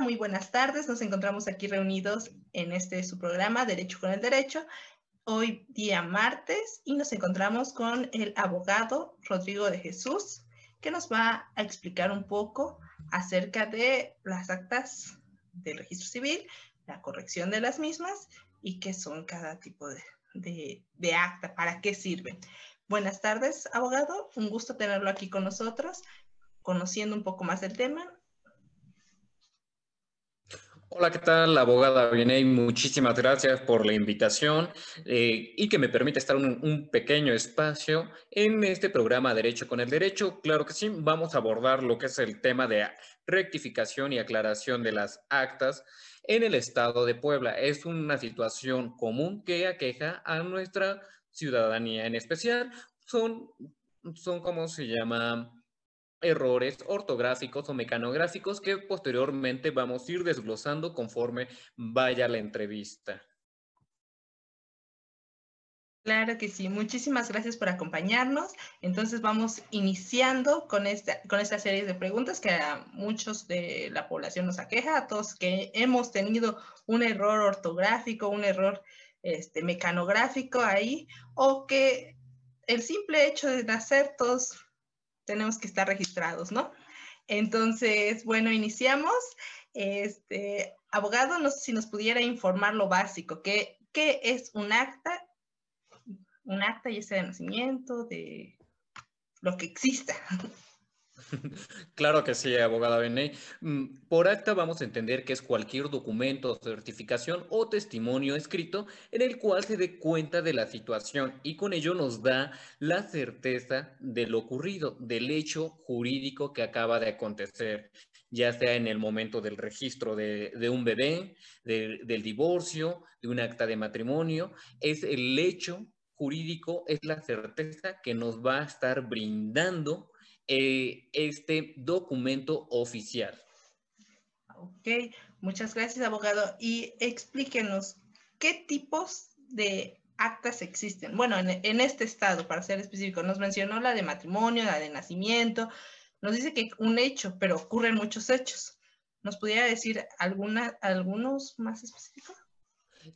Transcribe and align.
Muy 0.00 0.16
buenas 0.16 0.50
tardes. 0.50 0.88
Nos 0.88 1.00
encontramos 1.00 1.48
aquí 1.48 1.68
reunidos 1.68 2.30
en 2.52 2.72
este 2.72 3.02
su 3.02 3.18
programa 3.18 3.64
Derecho 3.64 3.98
con 3.98 4.10
el 4.10 4.20
Derecho. 4.20 4.66
Hoy 5.24 5.64
día 5.68 6.02
martes 6.02 6.82
y 6.84 6.96
nos 6.96 7.12
encontramos 7.12 7.72
con 7.72 8.10
el 8.12 8.34
abogado 8.36 9.16
Rodrigo 9.22 9.70
de 9.70 9.78
Jesús, 9.78 10.44
que 10.82 10.90
nos 10.90 11.10
va 11.10 11.50
a 11.56 11.62
explicar 11.62 12.10
un 12.10 12.24
poco 12.24 12.78
acerca 13.10 13.64
de 13.64 14.14
las 14.22 14.50
actas 14.50 15.18
del 15.52 15.78
registro 15.78 16.08
civil, 16.08 16.46
la 16.86 17.00
corrección 17.00 17.50
de 17.50 17.62
las 17.62 17.78
mismas 17.78 18.28
y 18.62 18.78
qué 18.78 18.92
son 18.92 19.24
cada 19.24 19.58
tipo 19.60 19.88
de, 19.88 20.84
de 20.94 21.14
acta, 21.14 21.54
para 21.54 21.80
qué 21.80 21.94
sirven. 21.94 22.38
Buenas 22.86 23.22
tardes, 23.22 23.66
abogado. 23.72 24.28
Un 24.36 24.50
gusto 24.50 24.76
tenerlo 24.76 25.08
aquí 25.08 25.30
con 25.30 25.42
nosotros, 25.42 26.02
conociendo 26.60 27.16
un 27.16 27.24
poco 27.24 27.44
más 27.44 27.62
del 27.62 27.76
tema 27.76 28.15
Hola, 30.88 31.10
¿qué 31.10 31.18
tal, 31.18 31.58
abogada 31.58 32.10
Bieney? 32.10 32.44
Muchísimas 32.44 33.16
gracias 33.16 33.60
por 33.60 33.84
la 33.84 33.92
invitación 33.92 34.70
eh, 35.04 35.52
y 35.56 35.68
que 35.68 35.78
me 35.78 35.88
permite 35.88 36.20
estar 36.20 36.36
un, 36.36 36.60
un 36.62 36.88
pequeño 36.90 37.32
espacio 37.32 38.08
en 38.30 38.62
este 38.62 38.88
programa 38.88 39.34
Derecho 39.34 39.66
con 39.66 39.80
el 39.80 39.90
Derecho. 39.90 40.40
Claro 40.40 40.64
que 40.64 40.72
sí, 40.72 40.88
vamos 40.88 41.34
a 41.34 41.38
abordar 41.38 41.82
lo 41.82 41.98
que 41.98 42.06
es 42.06 42.18
el 42.20 42.40
tema 42.40 42.68
de 42.68 42.86
rectificación 43.26 44.12
y 44.12 44.20
aclaración 44.20 44.84
de 44.84 44.92
las 44.92 45.26
actas 45.28 45.84
en 46.22 46.44
el 46.44 46.54
estado 46.54 47.04
de 47.04 47.16
Puebla. 47.16 47.58
Es 47.58 47.84
una 47.84 48.16
situación 48.16 48.96
común 48.96 49.42
que 49.44 49.66
aqueja 49.66 50.22
a 50.24 50.38
nuestra 50.44 51.02
ciudadanía 51.32 52.06
en 52.06 52.14
especial. 52.14 52.70
Son, 53.04 53.50
son 54.14 54.40
¿cómo 54.40 54.68
se 54.68 54.86
llama? 54.86 55.52
Errores 56.20 56.78
ortográficos 56.86 57.68
o 57.68 57.74
mecanográficos 57.74 58.60
que 58.60 58.78
posteriormente 58.78 59.70
vamos 59.70 60.08
a 60.08 60.12
ir 60.12 60.24
desglosando 60.24 60.94
conforme 60.94 61.48
vaya 61.76 62.28
la 62.28 62.38
entrevista. 62.38 63.22
Claro 66.06 66.38
que 66.38 66.48
sí, 66.48 66.68
muchísimas 66.68 67.30
gracias 67.30 67.56
por 67.56 67.68
acompañarnos. 67.68 68.52
Entonces 68.80 69.20
vamos 69.20 69.62
iniciando 69.72 70.68
con 70.68 70.86
esta, 70.86 71.20
con 71.22 71.40
esta 71.40 71.58
serie 71.58 71.84
de 71.84 71.94
preguntas 71.94 72.38
que 72.38 72.50
a 72.50 72.86
muchos 72.92 73.48
de 73.48 73.90
la 73.90 74.08
población 74.08 74.46
nos 74.46 74.60
aqueja, 74.60 74.96
a 74.96 75.06
todos 75.08 75.34
que 75.34 75.72
hemos 75.74 76.12
tenido 76.12 76.62
un 76.86 77.02
error 77.02 77.40
ortográfico, 77.40 78.28
un 78.28 78.44
error 78.44 78.84
este, 79.24 79.64
mecanográfico 79.64 80.60
ahí, 80.60 81.08
o 81.34 81.66
que 81.66 82.16
el 82.68 82.82
simple 82.82 83.26
hecho 83.26 83.48
de 83.48 83.64
nacer 83.64 84.14
todos 84.16 84.65
tenemos 85.26 85.58
que 85.58 85.66
estar 85.66 85.86
registrados, 85.86 86.52
¿no? 86.52 86.72
Entonces, 87.28 88.24
bueno, 88.24 88.50
iniciamos. 88.50 89.14
Este, 89.74 90.74
abogado, 90.90 91.38
no 91.38 91.50
sé 91.50 91.60
si 91.60 91.72
nos 91.72 91.86
pudiera 91.86 92.22
informar 92.22 92.74
lo 92.74 92.88
básico, 92.88 93.42
¿qué, 93.42 93.78
qué 93.92 94.20
es 94.22 94.50
un 94.54 94.72
acta? 94.72 95.22
Un 96.44 96.62
acta 96.62 96.88
y 96.88 96.98
ese 96.98 97.16
de 97.16 97.22
nacimiento, 97.24 98.04
de 98.04 98.56
lo 99.42 99.56
que 99.56 99.66
exista. 99.66 100.14
Claro 101.94 102.24
que 102.24 102.34
sí, 102.34 102.56
abogada 102.56 102.98
Beney. 102.98 103.32
Mm, 103.60 104.06
por 104.08 104.28
acta 104.28 104.54
vamos 104.54 104.80
a 104.80 104.84
entender 104.84 105.24
que 105.24 105.32
es 105.32 105.42
cualquier 105.42 105.88
documento, 105.90 106.58
certificación 106.62 107.46
o 107.50 107.68
testimonio 107.68 108.36
escrito 108.36 108.86
en 109.10 109.22
el 109.22 109.38
cual 109.38 109.64
se 109.64 109.76
dé 109.76 109.98
cuenta 109.98 110.42
de 110.42 110.52
la 110.52 110.66
situación 110.66 111.40
y 111.42 111.56
con 111.56 111.72
ello 111.72 111.94
nos 111.94 112.22
da 112.22 112.52
la 112.78 113.02
certeza 113.02 113.96
de 114.00 114.26
lo 114.26 114.38
ocurrido, 114.38 114.96
del 115.00 115.30
hecho 115.30 115.68
jurídico 115.68 116.52
que 116.52 116.62
acaba 116.62 117.00
de 117.00 117.08
acontecer, 117.08 117.90
ya 118.30 118.52
sea 118.52 118.74
en 118.74 118.86
el 118.86 118.98
momento 118.98 119.40
del 119.40 119.56
registro 119.56 120.16
de, 120.16 120.68
un 120.70 120.84
bebé, 120.84 121.36
del 121.64 122.22
divorcio, 122.22 123.02
de 123.22 123.28
un 123.28 123.40
acta 123.40 123.66
de 123.66 123.76
matrimonio. 123.76 124.52
Es 124.80 125.02
el 125.02 125.38
hecho 125.38 125.86
jurídico, 126.14 126.84
es 126.86 126.98
la 127.04 127.20
certeza 127.22 128.00
que 128.02 128.14
nos 128.14 128.44
va 128.44 128.60
a 128.60 128.64
estar 128.64 129.06
brindando 129.08 130.10
eh, 130.48 131.08
este 131.12 131.74
documento 131.76 132.66
oficial. 132.70 133.40
Ok, 134.54 135.14
muchas 135.40 135.74
gracias, 135.74 136.04
abogado. 136.06 136.56
Y 136.60 136.94
explíquenos, 137.00 137.96
¿qué 138.38 138.64
tipos 138.66 139.30
de 139.48 140.00
actas 140.16 140.62
existen? 140.62 141.16
Bueno, 141.16 141.36
en, 141.38 141.80
este 141.80 142.04
estado, 142.04 142.46
para 142.46 142.62
ser 142.62 142.80
específico, 142.80 143.22
nos 143.22 143.38
mencionó 143.38 143.80
la 143.80 143.94
de 143.94 144.02
matrimonio, 144.02 144.64
la 144.64 144.78
de 144.78 144.90
nacimiento, 144.90 145.68
nos 146.22 146.34
dice 146.34 146.54
que 146.54 146.70
un 146.78 146.98
hecho, 146.98 147.36
pero 147.38 147.56
ocurren 147.56 147.94
muchos 147.94 148.30
hechos. 148.30 148.78
¿Nos 149.22 149.36
pudiera 149.38 149.64
decir 149.66 150.06
alguna, 150.18 150.78
algunos 150.80 151.58
más 151.58 151.82
específicos? 151.82 152.36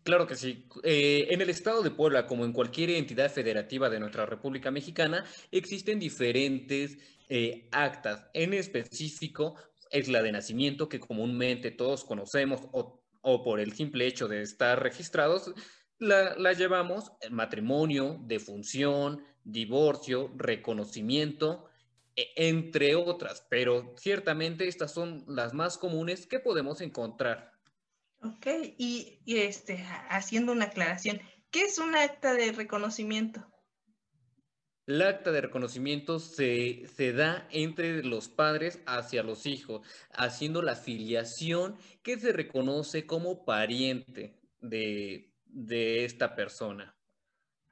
Claro 0.02 0.26
que 0.26 0.34
sí. 0.36 0.68
Eh, 0.82 1.28
en 1.30 1.40
el 1.40 1.50
estado 1.50 1.82
de 1.82 1.90
Puebla, 1.90 2.26
como 2.26 2.44
en 2.44 2.52
cualquier 2.52 2.90
entidad 2.90 3.30
federativa 3.30 3.90
de 3.90 4.00
nuestra 4.00 4.26
República 4.26 4.70
Mexicana, 4.70 5.24
existen 5.50 5.98
diferentes 5.98 6.98
eh, 7.28 7.68
actas. 7.72 8.26
En 8.34 8.54
específico, 8.54 9.56
es 9.90 10.08
la 10.08 10.22
de 10.22 10.32
nacimiento 10.32 10.88
que 10.88 11.00
comúnmente 11.00 11.70
todos 11.70 12.04
conocemos 12.04 12.60
o, 12.72 13.02
por 13.42 13.60
el 13.60 13.72
simple 13.72 14.06
hecho 14.06 14.28
de 14.28 14.42
estar 14.42 14.82
registrados, 14.82 15.52
la, 15.98 16.34
la 16.36 16.52
llevamos 16.52 17.12
matrimonio, 17.30 18.18
defunción, 18.24 19.22
divorcio, 19.44 20.32
reconocimiento, 20.36 21.66
e, 22.16 22.32
entre 22.36 22.94
otras, 22.94 23.46
pero 23.50 23.94
ciertamente 23.98 24.68
estas 24.68 24.92
son 24.92 25.24
las 25.28 25.54
más 25.54 25.76
comunes 25.78 26.26
que 26.26 26.40
podemos 26.40 26.80
encontrar. 26.80 27.59
Ok, 28.22 28.46
y, 28.78 29.20
y 29.24 29.38
este, 29.38 29.84
haciendo 30.08 30.52
una 30.52 30.66
aclaración, 30.66 31.20
¿qué 31.50 31.62
es 31.62 31.78
un 31.78 31.96
acta 31.96 32.34
de 32.34 32.52
reconocimiento? 32.52 33.50
El 34.90 35.02
acta 35.02 35.30
de 35.30 35.40
reconocimiento 35.40 36.18
se, 36.18 36.84
da 37.14 37.46
entre 37.52 38.02
los 38.02 38.28
padres 38.28 38.80
hacia 38.86 39.22
los 39.22 39.46
hijos, 39.46 39.86
haciendo 40.12 40.62
la 40.62 40.74
filiación 40.74 41.76
que 42.02 42.18
se 42.18 42.32
reconoce 42.32 43.06
como 43.06 43.44
pariente 43.44 44.36
de, 44.60 45.32
esta 46.04 46.34
persona. 46.34 46.96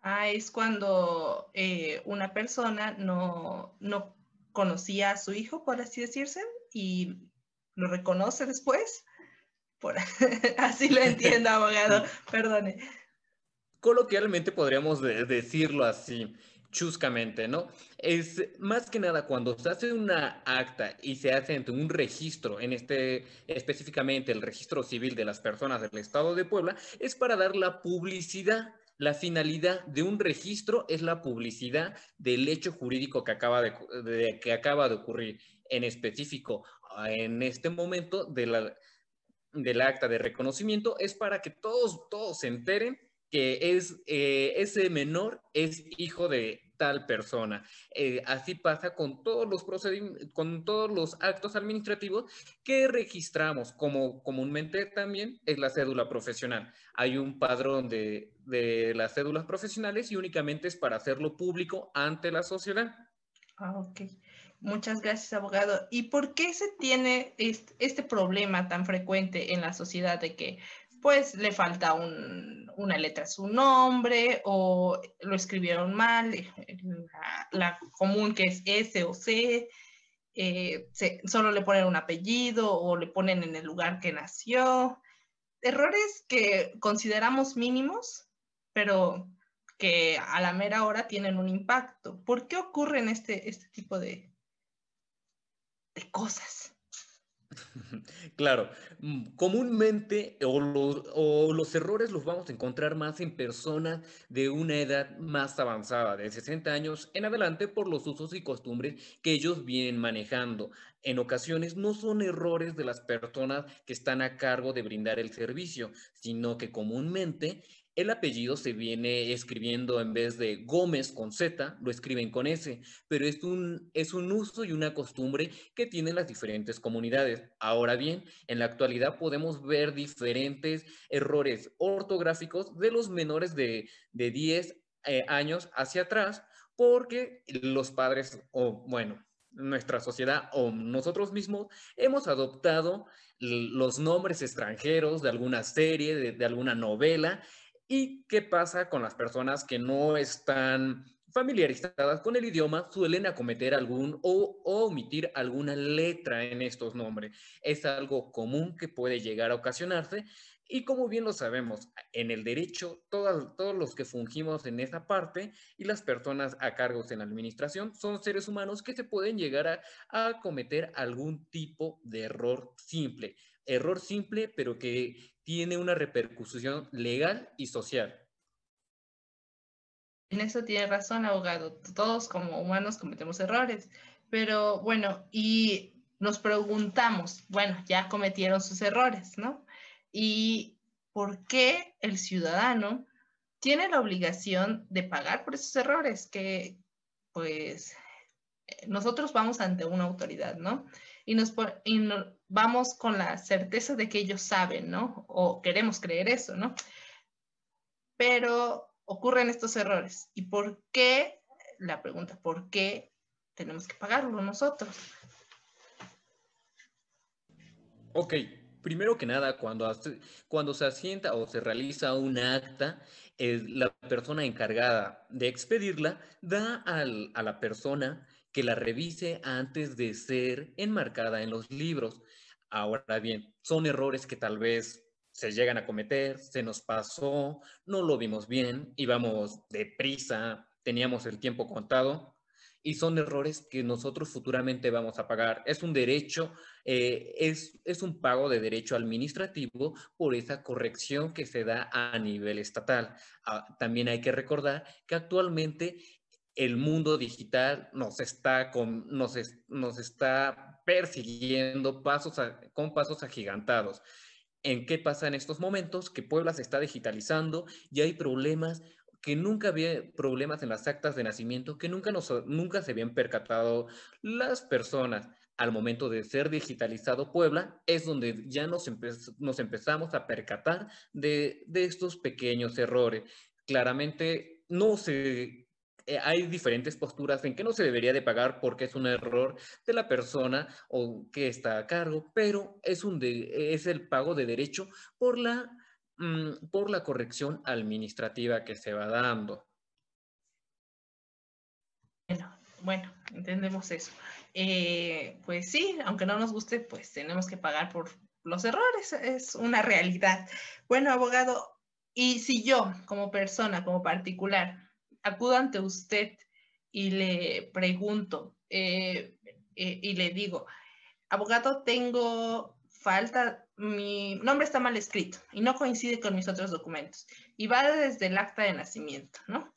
Ah, 0.01 0.29
es 0.29 0.53
cuando 0.53 1.51
eh, 1.55 2.03
una 2.05 2.33
persona 2.33 2.93
no, 2.93 3.77
no 3.81 4.17
conocía 4.53 5.11
a 5.11 5.17
su 5.17 5.33
hijo, 5.33 5.65
por 5.65 5.81
así 5.81 6.03
decirse, 6.03 6.41
y 6.73 7.17
lo 7.75 7.89
reconoce 7.89 8.47
después. 8.47 9.05
Por, 9.79 9.97
así 10.59 10.89
lo 10.89 11.01
entiendo, 11.01 11.51
abogado, 11.51 12.05
perdone. 12.31 12.79
Coloquialmente 13.81 14.51
podríamos 14.51 15.01
decirlo 15.01 15.85
así 15.85 16.35
chuscamente, 16.71 17.49
¿no? 17.49 17.69
Es 17.97 18.43
más 18.59 18.91
que 18.91 19.01
nada 19.01 19.27
cuando 19.27 19.59
se 19.59 19.69
hace 19.71 19.93
una 19.93 20.43
acta 20.45 20.97
y 21.03 21.17
se 21.17 21.33
hace 21.33 21.57
ante 21.57 21.71
un 21.71 21.89
registro, 21.89 22.61
en 22.61 22.73
este 22.73 23.25
específicamente 23.47 24.33
el 24.33 24.43
registro 24.43 24.83
civil 24.83 25.15
de 25.15 25.25
las 25.25 25.41
personas 25.41 25.81
del 25.81 25.99
Estado 25.99 26.35
de 26.35 26.45
Puebla, 26.45 26.77
es 26.99 27.15
para 27.15 27.37
dar 27.37 27.57
la 27.57 27.83
publicidad. 27.83 28.75
La 29.01 29.15
finalidad 29.15 29.85
de 29.87 30.03
un 30.03 30.19
registro 30.19 30.85
es 30.89 31.03
la 31.03 31.23
publicidad 31.23 31.97
del 32.19 32.49
hecho 32.49 32.73
jurídico 32.73 33.23
que 33.23 33.31
acaba 33.31 33.63
de, 33.63 34.41
que 34.43 34.53
acaba 34.53 34.89
de 34.89 34.97
ocurrir, 34.97 35.41
en 35.71 35.85
específico 35.85 36.65
en 37.07 37.43
este 37.43 37.71
momento 37.71 38.25
de 38.25 38.47
la, 38.47 38.75
del 39.53 39.81
acta 39.81 40.09
de 40.09 40.19
reconocimiento, 40.19 40.99
es 40.99 41.15
para 41.15 41.41
que 41.41 41.51
todos, 41.51 42.09
todos 42.11 42.41
se 42.41 42.49
enteren 42.49 42.99
que 43.31 43.77
es, 43.77 44.01
eh, 44.07 44.55
ese 44.57 44.89
menor 44.91 45.43
es 45.53 45.85
hijo 45.99 46.29
de 46.29 46.69
tal 46.79 47.07
persona. 47.07 47.65
Eh, 47.95 48.23
así 48.25 48.55
pasa 48.55 48.95
con 48.95 49.23
todos 49.23 49.47
los 49.49 49.67
con 50.33 50.65
todos 50.65 50.91
los 50.91 51.17
actos 51.21 51.57
administrativos 51.57 52.31
que 52.63 52.89
registramos, 52.89 53.73
como 53.73 54.23
comúnmente 54.23 54.87
también 54.87 55.41
es 55.45 55.59
la 55.59 55.71
cédula 55.71 56.09
profesional. 56.09 56.73
Hay 56.95 57.19
un 57.19 57.39
padrón 57.39 57.89
de, 57.89 58.33
de 58.47 58.95
las 58.95 59.15
cédulas 59.15 59.45
profesionales 59.45 60.11
y 60.11 60.17
únicamente 60.17 60.69
es 60.69 60.77
para 60.77 60.97
hacerlo 60.97 61.37
público 61.37 61.91
ante 61.95 62.31
la 62.31 62.43
sociedad. 62.43 62.95
Ah, 63.57 63.77
ok. 63.77 64.03
Muchas 64.61 65.01
gracias, 65.01 65.33
abogado. 65.33 65.87
¿Y 65.91 66.05
por 66.05 66.35
qué 66.35 66.53
se 66.53 66.67
tiene 66.81 67.35
este 67.39 68.03
problema 68.03 68.69
tan 68.69 68.85
frecuente 68.85 69.53
en 69.55 69.61
la 69.61 69.73
sociedad 69.73 70.21
de 70.21 70.35
que 70.35 70.59
pues 71.01 71.37
le 71.37 71.53
falta 71.53 71.95
una 71.95 72.99
letra 72.99 73.25
a 73.25 73.29
su 73.29 73.47
nombre 73.47 74.43
o 74.45 75.01
lo 75.21 75.37
escribieron 75.37 75.95
mal, 75.95 76.35
la, 77.53 77.79
común 77.93 78.35
que 78.35 78.47
es 78.47 78.63
S 78.65 79.05
o 79.05 79.15
C, 79.15 79.69
eh, 80.35 80.91
solo 81.25 81.53
le 81.53 81.63
ponen 81.63 81.87
un 81.87 81.97
apellido 81.97 82.73
o 82.73 82.97
le 82.97 83.07
ponen 83.07 83.45
en 83.45 83.55
el 83.55 83.65
lugar 83.65 84.01
que 84.01 84.13
nació. 84.13 85.01
Errores 85.61 86.25
que 86.29 86.75
consideramos 86.81 87.57
mínimos, 87.57 88.29
pero 88.73 89.29
que 89.77 90.19
a 90.19 90.41
la 90.41 90.53
mera 90.53 90.85
hora 90.85 91.07
tienen 91.07 91.39
un 91.39 91.49
impacto. 91.49 92.23
¿Por 92.25 92.49
qué 92.49 92.57
ocurren 92.57 93.09
este, 93.09 93.49
este 93.49 93.69
tipo 93.69 93.99
de, 93.99 94.33
cosas? 96.07 96.75
Claro, 98.37 98.71
mm, 99.01 99.35
comúnmente 99.37 100.39
o 100.45 100.61
los, 100.61 101.75
errores 101.75 102.11
los 102.11 102.25
vamos 102.25 102.49
a 102.49 102.53
encontrar 102.53 102.95
más 102.95 103.21
en 103.21 103.37
personas 103.37 104.01
de 104.29 104.49
una 104.49 104.77
edad 104.77 105.17
más 105.19 105.59
avanzada, 105.59 106.17
de 106.17 106.31
60 106.31 106.73
años 106.73 107.11
en 107.15 107.25
adelante, 107.25 107.69
por 107.69 107.89
los 107.89 108.07
usos 108.07 108.35
y 108.35 108.43
costumbres 108.43 109.19
que 109.23 109.33
ellos 109.33 109.65
vienen 109.65 109.99
manejando. 109.99 110.71
En 111.03 111.19
ocasiones 111.19 111.77
no 111.77 111.95
son 111.95 112.23
errores 112.23 112.77
de 112.77 112.85
las 112.85 113.01
personas 113.01 113.65
que 113.87 113.93
están 113.93 114.21
a 114.21 114.37
cargo 114.37 114.73
de 114.73 114.83
brindar 114.83 115.19
el 115.19 115.33
servicio, 115.33 115.91
sino 116.15 116.59
que 116.59 116.71
comúnmente 116.71 117.63
el 117.99 118.11
apellido 118.11 118.57
se 118.57 118.75
viene 118.75 119.33
escribiendo 119.33 120.01
en 120.01 120.13
vez 120.13 120.39
de 120.39 120.63
Gómez 120.65 121.11
con 121.11 121.33
Z, 121.33 121.79
lo 121.83 121.91
escriben 121.91 122.31
con 122.31 122.47
S, 122.47 122.81
pero 123.09 123.27
es 123.27 123.43
un, 123.43 123.91
es 123.93 124.15
un 124.15 124.31
uso 124.31 124.63
y 124.63 124.71
una 124.71 124.95
costumbre 124.95 125.51
que 125.75 125.87
tienen 125.87 126.15
las 126.15 126.29
diferentes 126.29 126.79
comunidades. 126.79 127.43
Ahora 127.59 127.97
bien, 127.97 128.23
en 128.47 128.61
la 128.61 128.67
actualidad 128.67 129.19
podemos 129.19 129.65
ver 129.65 129.95
diferentes 129.95 130.87
errores 131.09 131.73
ortográficos 131.79 132.79
de 132.79 132.93
los 132.93 133.11
menores 133.11 133.57
de, 133.57 133.91
de 134.13 134.31
10 134.31 134.77
eh, 135.03 135.25
años 135.27 135.69
hacia 135.75 136.03
atrás, 136.03 136.45
porque 136.77 137.43
los 137.49 137.91
padres, 137.91 138.41
o 138.53 138.87
bueno, 138.87 139.27
nuestra 139.51 139.99
sociedad 139.99 140.51
o 140.53 140.71
nosotros 140.71 141.33
mismos 141.33 141.67
hemos 141.97 142.29
adoptado 142.29 143.07
los 143.41 143.99
nombres 143.99 144.43
extranjeros 144.43 145.23
de 145.23 145.31
alguna 145.31 145.65
serie, 145.65 146.33
de 146.33 146.45
alguna 146.45 146.75
novela, 146.75 147.43
¿Y 147.91 148.25
qué 148.25 148.43
pasa 148.43 148.91
con 148.91 149.03
las 149.03 149.15
personas 149.15 149.65
que 149.65 149.79
no 149.79 150.19
están 150.19 151.07
familiarizadas 151.33 152.21
con 152.21 152.37
el 152.37 152.45
idioma? 152.45 152.91
Suelen 152.93 153.27
acometer 153.27 153.75
algún 153.75 154.21
o, 154.23 154.61
omitir 154.65 155.31
alguna 155.35 155.75
letra 155.75 156.45
en 156.45 156.61
estos 156.61 156.95
nombres. 156.95 157.35
Es 157.63 157.87
algo 157.87 158.31
común 158.31 158.77
que 158.77 158.89
puede 158.89 159.21
llegar 159.21 159.51
a 159.51 159.55
ocasionarse 159.55 160.27
y 160.71 160.85
como 160.85 161.09
bien 161.09 161.25
lo 161.25 161.33
sabemos, 161.33 161.89
en 162.13 162.31
el 162.31 162.45
derecho, 162.45 163.03
todos, 163.09 163.57
todos 163.57 163.75
los 163.75 163.95
que 163.95 164.05
fungimos 164.05 164.67
en 164.67 164.81
esa 164.81 165.07
parte 165.07 165.55
y 165.79 165.85
las 165.85 166.03
personas 166.03 166.59
a 166.61 166.75
cargos 166.75 167.11
en 167.11 167.21
la 167.21 167.25
administración 167.25 167.95
son 167.95 168.23
seres 168.23 168.49
humanos 168.49 168.83
que 168.83 168.95
se 168.95 169.05
pueden 169.05 169.39
llegar 169.39 169.81
a 170.11 170.41
cometer 170.43 170.93
algún 170.95 171.47
tipo 171.47 172.03
de 172.05 172.25
error 172.25 172.75
simple. 172.77 173.37
Error 173.65 173.99
simple, 173.99 174.53
pero 174.55 174.79
que 174.79 175.38
tiene 175.49 175.79
una 175.79 175.95
repercusión 175.95 176.91
legal 176.93 177.49
y 177.57 177.69
social. 177.69 178.23
En 180.29 180.43
eso 180.43 180.63
tiene 180.63 180.87
razón, 180.87 181.25
abogado. 181.25 181.73
Todos 181.95 182.29
como 182.29 182.61
humanos 182.61 182.99
cometemos 182.99 183.41
errores. 183.41 183.89
Pero 184.29 184.81
bueno, 184.81 185.27
y 185.33 186.05
nos 186.19 186.39
preguntamos, 186.39 187.47
bueno, 187.49 187.83
ya 187.87 188.11
cometieron 188.11 188.61
sus 188.61 188.83
errores, 188.83 189.39
¿no? 189.39 189.65
¿Y 190.13 190.77
por 191.15 191.43
qué 191.47 191.97
el 192.01 192.19
ciudadano 192.19 193.07
tiene 193.59 193.89
la 193.89 194.01
obligación 194.01 194.87
de 194.91 195.05
pagar 195.05 195.47
por 195.47 195.55
esos 195.55 195.75
errores? 195.77 196.27
Que 196.27 196.77
pues 197.33 197.97
nosotros 198.87 199.33
vamos 199.33 199.63
ante 199.63 199.87
una 199.87 200.05
autoridad, 200.05 200.57
¿no? 200.57 200.85
Y, 201.25 201.37
nos, 201.37 201.55
y 201.85 202.01
vamos 202.49 202.95
con 202.95 203.19
la 203.19 203.37
certeza 203.39 203.95
de 203.95 204.09
que 204.09 204.19
ellos 204.19 204.43
saben, 204.43 204.91
¿no? 204.91 205.25
O 205.29 205.63
queremos 205.63 206.01
creer 206.01 206.29
eso, 206.29 206.57
¿no? 206.57 206.75
Pero 208.17 208.89
ocurren 209.05 209.49
estos 209.49 209.77
errores. 209.77 210.31
¿Y 210.35 210.43
por 210.43 210.83
qué? 210.91 211.41
La 211.79 212.03
pregunta, 212.03 212.39
¿por 212.41 212.71
qué 212.71 213.13
tenemos 213.55 213.87
que 213.87 213.95
pagarlo 213.95 214.41
nosotros? 214.43 214.97
Ok, 218.15 218.35
primero 218.83 219.17
que 219.17 219.27
nada, 219.27 219.59
cuando, 219.59 219.91
cuando 220.49 220.75
se 220.75 220.87
asienta 220.87 221.35
o 221.35 221.47
se 221.47 221.61
realiza 221.61 222.15
un 222.15 222.39
acta, 222.39 223.01
la 223.39 223.93
persona 224.09 224.45
encargada 224.45 225.27
de 225.29 225.47
expedirla 225.47 226.21
da 226.41 226.83
a 226.87 227.43
la 227.43 227.61
persona 227.61 228.27
que 228.59 228.65
la 228.65 228.75
revise 228.75 229.41
antes 229.45 229.97
de 229.97 230.15
ser 230.15 230.75
enmarcada 230.77 231.45
en 231.45 231.51
los 231.51 231.71
libros. 231.71 232.21
Ahora 232.71 233.21
bien, 233.21 233.55
son 233.61 233.87
errores 233.87 234.27
que 234.27 234.35
tal 234.35 234.59
vez 234.59 235.09
se 235.31 235.53
llegan 235.53 235.79
a 235.79 235.87
cometer, 235.87 236.39
se 236.39 236.65
nos 236.65 236.81
pasó, 236.81 237.61
no 237.87 238.03
lo 238.03 238.19
vimos 238.19 238.49
bien, 238.49 238.93
íbamos 238.97 239.69
deprisa, 239.69 240.69
teníamos 240.83 241.25
el 241.27 241.39
tiempo 241.39 241.69
contado 241.69 242.37
y 242.83 242.95
son 242.95 243.17
errores 243.19 243.65
que 243.71 243.85
nosotros 243.85 244.29
futuramente 244.29 244.91
vamos 244.91 245.21
a 245.21 245.29
pagar. 245.29 245.63
Es 245.65 245.85
un 245.85 245.93
derecho, 245.93 246.53
eh, 246.85 247.35
es, 247.39 247.81
es 247.85 248.03
un 248.03 248.21
pago 248.21 248.49
de 248.49 248.59
derecho 248.59 248.97
administrativo 248.97 249.95
por 250.17 250.35
esa 250.35 250.65
corrección 250.65 251.33
que 251.33 251.47
se 251.47 251.63
da 251.63 251.91
a 251.93 252.19
nivel 252.19 252.59
estatal. 252.59 253.15
Ah, 253.45 253.77
también 253.79 254.09
hay 254.09 254.21
que 254.21 254.33
recordar 254.33 254.85
que 255.07 255.15
actualmente 255.15 255.99
el 256.59 256.77
mundo 256.77 257.19
digital 257.19 257.89
nos 257.93 258.19
está, 258.19 258.73
con, 258.73 259.07
nos, 259.07 259.37
nos 259.69 259.99
está 260.01 260.83
persiguiendo 260.85 262.03
pasos 262.03 262.35
con 262.73 262.93
pasos 262.93 263.23
agigantados. 263.23 264.03
¿En 264.65 264.85
qué 264.85 264.99
pasa 264.99 265.29
en 265.29 265.35
estos 265.35 265.61
momentos? 265.61 266.11
Que 266.11 266.25
Puebla 266.25 266.53
se 266.53 266.63
está 266.63 266.81
digitalizando 266.81 267.67
y 267.93 268.01
hay 268.01 268.15
problemas 268.15 268.83
que 269.23 269.37
nunca 269.37 269.69
había 269.69 270.11
problemas 270.17 270.65
en 270.65 270.71
las 270.71 270.89
actas 270.89 271.15
de 271.15 271.23
nacimiento, 271.23 271.79
que 271.79 271.89
nunca, 271.89 272.11
nos, 272.11 272.33
nunca 272.47 272.83
se 272.83 272.91
habían 272.91 273.15
percatado 273.15 273.87
las 274.21 274.63
personas. 274.63 275.29
Al 275.59 275.71
momento 275.71 276.09
de 276.09 276.25
ser 276.25 276.51
digitalizado 276.51 277.33
Puebla, 277.33 277.81
es 277.87 278.05
donde 278.05 278.45
ya 278.49 278.67
nos, 278.67 278.91
nos 279.39 279.59
empezamos 279.61 280.13
a 280.15 280.27
percatar 280.27 280.89
de, 281.13 281.63
de 281.69 281.85
estos 281.85 282.17
pequeños 282.17 282.79
errores. 282.79 283.23
Claramente 283.65 284.65
no 284.69 284.97
se 284.97 285.68
eh, 286.09 286.19
hay 286.25 286.47
diferentes 286.47 286.97
posturas 286.97 287.45
en 287.45 287.55
que 287.55 287.63
no 287.63 287.75
se 287.75 287.85
debería 287.85 288.15
de 288.15 288.23
pagar 288.23 288.61
porque 288.61 288.87
es 288.87 288.95
un 288.95 289.07
error 289.07 289.57
de 289.87 289.93
la 289.93 290.09
persona 290.09 290.67
o 290.89 291.27
que 291.31 291.49
está 291.49 291.77
a 291.77 291.87
cargo, 291.87 292.33
pero 292.33 292.81
es, 292.83 293.05
un 293.05 293.21
es 293.23 293.87
el 293.87 294.09
pago 294.09 294.35
de 294.35 294.47
derecho 294.47 294.89
por 295.19 295.37
la, 295.39 295.71
mm, 296.17 296.69
por 296.71 296.89
la 296.89 297.03
corrección 297.05 297.61
administrativa 297.67 298.65
que 298.65 298.75
se 298.75 298.95
va 298.95 299.07
dando. 299.07 299.69
Bueno, 302.27 302.59
bueno 302.81 303.13
entendemos 303.35 303.91
eso. 303.91 304.11
Eh, 304.55 305.39
pues 305.45 305.71
sí, 305.71 305.99
aunque 306.07 306.25
no 306.25 306.39
nos 306.39 306.53
guste, 306.55 306.81
pues 306.81 307.13
tenemos 307.13 307.47
que 307.47 307.59
pagar 307.59 307.93
por 307.93 308.09
los 308.45 308.65
errores, 308.65 309.13
es 309.13 309.55
una 309.55 309.83
realidad. 309.83 310.49
Bueno, 310.89 311.13
abogado, 311.13 311.69
y 312.15 312.39
si 312.39 312.65
yo 312.65 312.95
como 313.05 313.31
persona, 313.31 313.85
como 313.85 314.03
particular, 314.03 314.88
acudo 315.23 315.57
ante 315.57 315.81
usted 315.81 316.33
y 316.91 317.11
le 317.11 317.71
pregunto 317.73 318.57
eh, 318.71 319.37
eh, 319.77 320.01
y 320.03 320.15
le 320.15 320.31
digo, 320.31 320.67
abogado, 321.29 321.83
tengo 321.83 322.77
falta, 322.89 323.65
mi 323.77 324.37
nombre 324.37 324.67
está 324.67 324.81
mal 324.81 324.97
escrito 324.97 325.39
y 325.53 325.61
no 325.61 325.75
coincide 325.75 326.21
con 326.21 326.35
mis 326.35 326.49
otros 326.49 326.71
documentos 326.71 327.27
y 327.57 327.67
va 327.67 327.91
desde 327.91 328.27
el 328.27 328.39
acta 328.39 328.63
de 328.63 328.73
nacimiento, 328.73 329.41
¿no? 329.47 329.75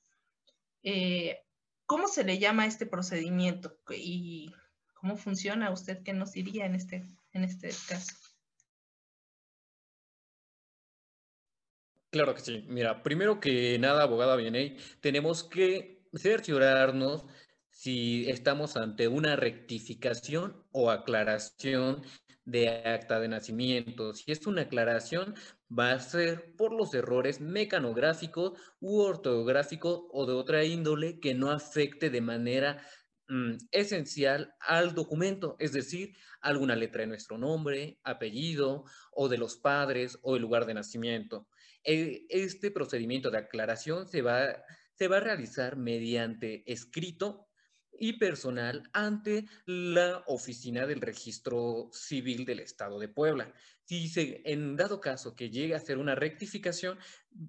Eh, 0.83 1.39
¿Cómo 1.85 2.07
se 2.07 2.23
le 2.23 2.39
llama 2.39 2.65
este 2.65 2.85
procedimiento 2.85 3.77
y 3.89 4.53
cómo 4.93 5.17
funciona 5.17 5.71
usted? 5.71 6.01
¿Qué 6.03 6.13
nos 6.13 6.31
diría 6.31 6.65
en 6.65 6.75
este, 6.75 7.07
en 7.33 7.43
este 7.43 7.69
caso? 7.87 8.15
Claro 12.11 12.33
que 12.35 12.41
sí. 12.41 12.65
Mira, 12.67 13.03
primero 13.03 13.39
que 13.39 13.79
nada, 13.79 14.03
abogada 14.03 14.35
Vianey, 14.35 14.77
tenemos 14.99 15.45
que 15.45 16.03
cerciorarnos 16.13 17.25
si 17.69 18.29
estamos 18.29 18.75
ante 18.75 19.07
una 19.07 19.37
rectificación 19.37 20.65
o 20.71 20.91
aclaración 20.91 22.03
de 22.43 22.67
acta 22.69 23.19
de 23.21 23.29
nacimiento. 23.29 24.13
Si 24.13 24.29
es 24.31 24.45
una 24.45 24.63
aclaración, 24.63 25.35
va 25.69 25.93
a 25.93 25.99
ser 25.99 26.53
por 26.57 26.73
los 26.73 26.93
errores 26.93 27.39
mecanográficos 27.39 28.59
u 28.81 28.99
ortográficos 28.99 30.01
o 30.11 30.25
de 30.25 30.33
otra 30.33 30.65
índole 30.65 31.19
que 31.21 31.33
no 31.33 31.49
afecte 31.49 32.09
de 32.09 32.19
manera 32.19 32.85
mm, 33.29 33.53
esencial 33.71 34.53
al 34.59 34.93
documento, 34.95 35.55
es 35.59 35.71
decir, 35.71 36.13
alguna 36.41 36.75
letra 36.75 37.01
de 37.01 37.07
nuestro 37.07 37.37
nombre, 37.37 37.99
apellido 38.03 38.83
o 39.13 39.29
de 39.29 39.37
los 39.37 39.55
padres 39.55 40.19
o 40.23 40.35
el 40.35 40.41
lugar 40.41 40.65
de 40.65 40.73
nacimiento. 40.73 41.47
E, 41.83 42.25
este 42.29 42.71
procedimiento 42.71 43.31
de 43.31 43.39
aclaración 43.39 44.07
se 44.07 44.21
va, 44.21 44.63
se 44.93 45.07
va 45.07 45.17
a 45.17 45.21
realizar 45.21 45.77
mediante 45.77 46.63
escrito 46.71 47.47
y 47.99 48.17
personal 48.17 48.83
ante 48.93 49.45
la 49.65 50.23
oficina 50.27 50.87
del 50.87 51.01
registro 51.01 51.89
civil 51.91 52.45
del 52.45 52.59
Estado 52.59 52.99
de 52.99 53.09
Puebla. 53.09 53.53
Si 53.85 54.07
se, 54.07 54.41
en 54.45 54.75
dado 54.75 54.99
caso 55.01 55.35
que 55.35 55.49
llegue 55.49 55.73
a 55.73 55.77
hacer 55.77 55.97
una 55.97 56.15
rectificación, 56.15 56.97